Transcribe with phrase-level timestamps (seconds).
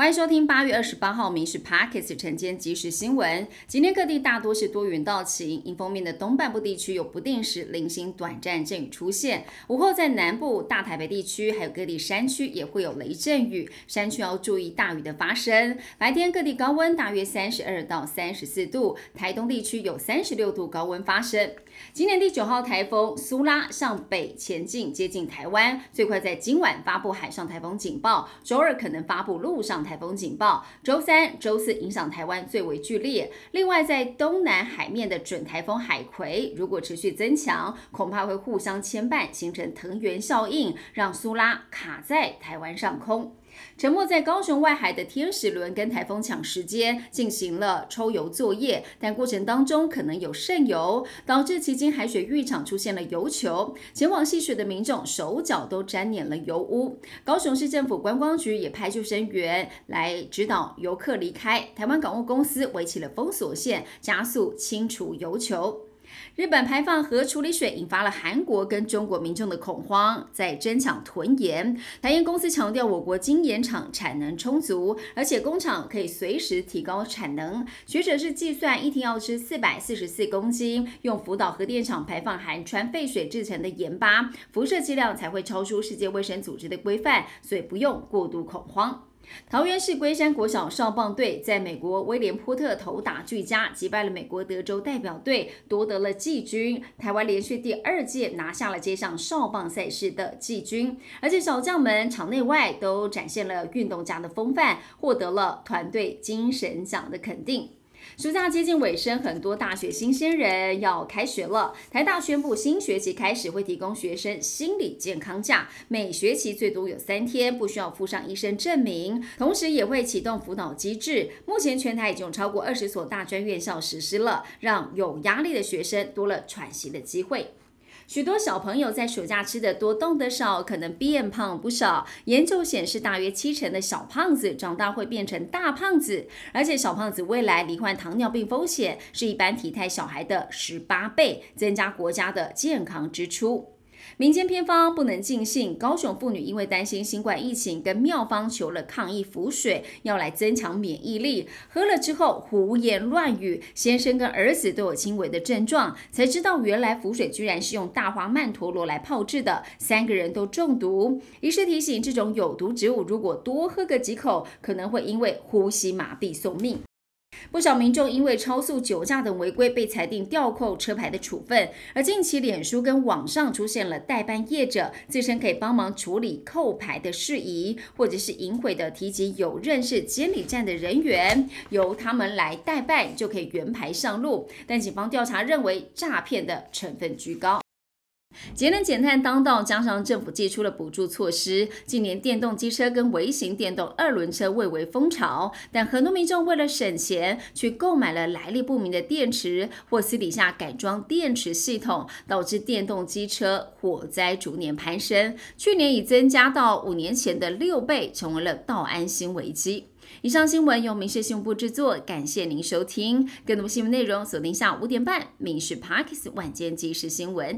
[0.00, 3.46] 欢迎收听八月二十八号《民事 Parkes》晨间即时新闻。
[3.66, 9.44] 今天各地大多是多云到晴，迎风面的东半部地区有不定时零星短暂阵雨出现。
[9.68, 15.76] 午后在南部、大台北地区还有各地山区也会有雷阵雨，山区要注意大雨的发生。
[15.98, 21.52] 白天各地高温大约三十二到三十四度，台东地区有三十六度高温发生。
[21.92, 33.28] 今年第九号台风苏拉向北前进，接近台湾，最快在今晚发布海上台风警报，周二可能发布陆上台台风警报，周三、周四影响台湾最为剧烈。
[33.50, 43.34] 另外，在东南海面的准台风海葵，如果持续增强，恐怕会互相牵绊，形成藤原效应，让苏拉卡在台湾上空。
[43.76, 56.98] 沉没在高雄外海的天使轮跟台风抢时间进行了抽油作业，但过程当中可能有渗油，导致旗津海水浴场出现了油球，前往戏水的民众手脚都沾染了油污。
[57.24, 65.89] 高雄市政府观光局也派救生员来指导游客离开，台湾港务公司围起了封锁线，加速清除油球。
[66.36, 71.76] 日本排放核处理水引发了韩国跟中国民众的恐慌，在争抢囤盐。
[72.00, 77.66] 台盐公司强调，我国精盐厂产能充足，而且工厂可以随时提高产能。
[77.86, 89.09] 学者是计算一天要吃四百四十四公斤用福岛核电厂排放含川废水制成的盐巴，辐射剂量才会超出世界卫生组织的规范，所以不用过度恐慌。
[89.48, 96.82] 桃园市龟山国小少棒队在美国威廉波特投打俱佳，击败了美国德州代表队，夺得了季军。
[96.98, 107.70] 台湾连续第二届拿下了街上少棒赛事的季军，而且小将们场内外都展现了运动家的风范，获得了团队精神奖的肯定。
[108.16, 111.74] 暑假接近尾声，很多大学新鲜人要开学了。
[111.90, 119.22] 台大宣布，新学期开始会提供学生心理健康假，每学期最多有三天，不需要附上医生证明。
[119.38, 121.30] 同时也会启动辅导机制。
[121.46, 127.52] 目前全台已经有超过二十所大专院校实施了，让有压力的学生多了喘息的机会。
[128.10, 132.04] 许多小朋友在暑假吃的多，动的少，可能变胖不少。
[132.24, 143.74] 研究显示，大约七成的小胖子长大会变成大胖子，而且小胖子未来罹患糖尿病风险是一般体态小孩的十八倍，增加国家的健康支出。
[144.16, 151.48] 民间偏方不能尽信，高雄妇女因为担心新冠疫情，跟妙方求了抗疫符水，要来增强免疫力。
[151.68, 161.20] 喝了之后胡言乱语，先生跟儿子都有轻微的症状，才知道原来符水居然是用大花曼陀罗来泡制的，三个人都中毒。
[161.40, 166.80] 医师提醒，这种有毒植物如果多喝个几口，可能会因为呼吸麻痹送命。
[167.50, 171.68] 不少民众因为超速、酒驾等违规，被裁定吊扣车牌的处分。
[171.94, 184.48] 而近期，脸书跟网上出现了代办业者，自称可以帮忙处理扣牌的事宜，或者是隐晦的提及有认识监理站的人员，由他们来代办，就可以原牌上路。
[184.66, 187.60] 但警方调查认为，诈骗的成分居高。
[188.54, 195.52] 节能减碳当道，加上政府寄出了补助措施，近年电动机车跟微型电动二轮车蔚为风潮。
[195.72, 205.36] 但很多民众为了省钱，去购买了来历不明的电池，或私底下改装电池系统，导致电动机车火灾逐年攀升。
[205.56, 209.86] 去年已增加到五年前的六倍，成为了道安新危机。
[210.22, 213.28] 以上新闻由民事新闻部制作，感谢您收听。
[213.46, 217.56] 更多新闻内容锁定下午五点半《民事 Parkes 晚间即时新闻》。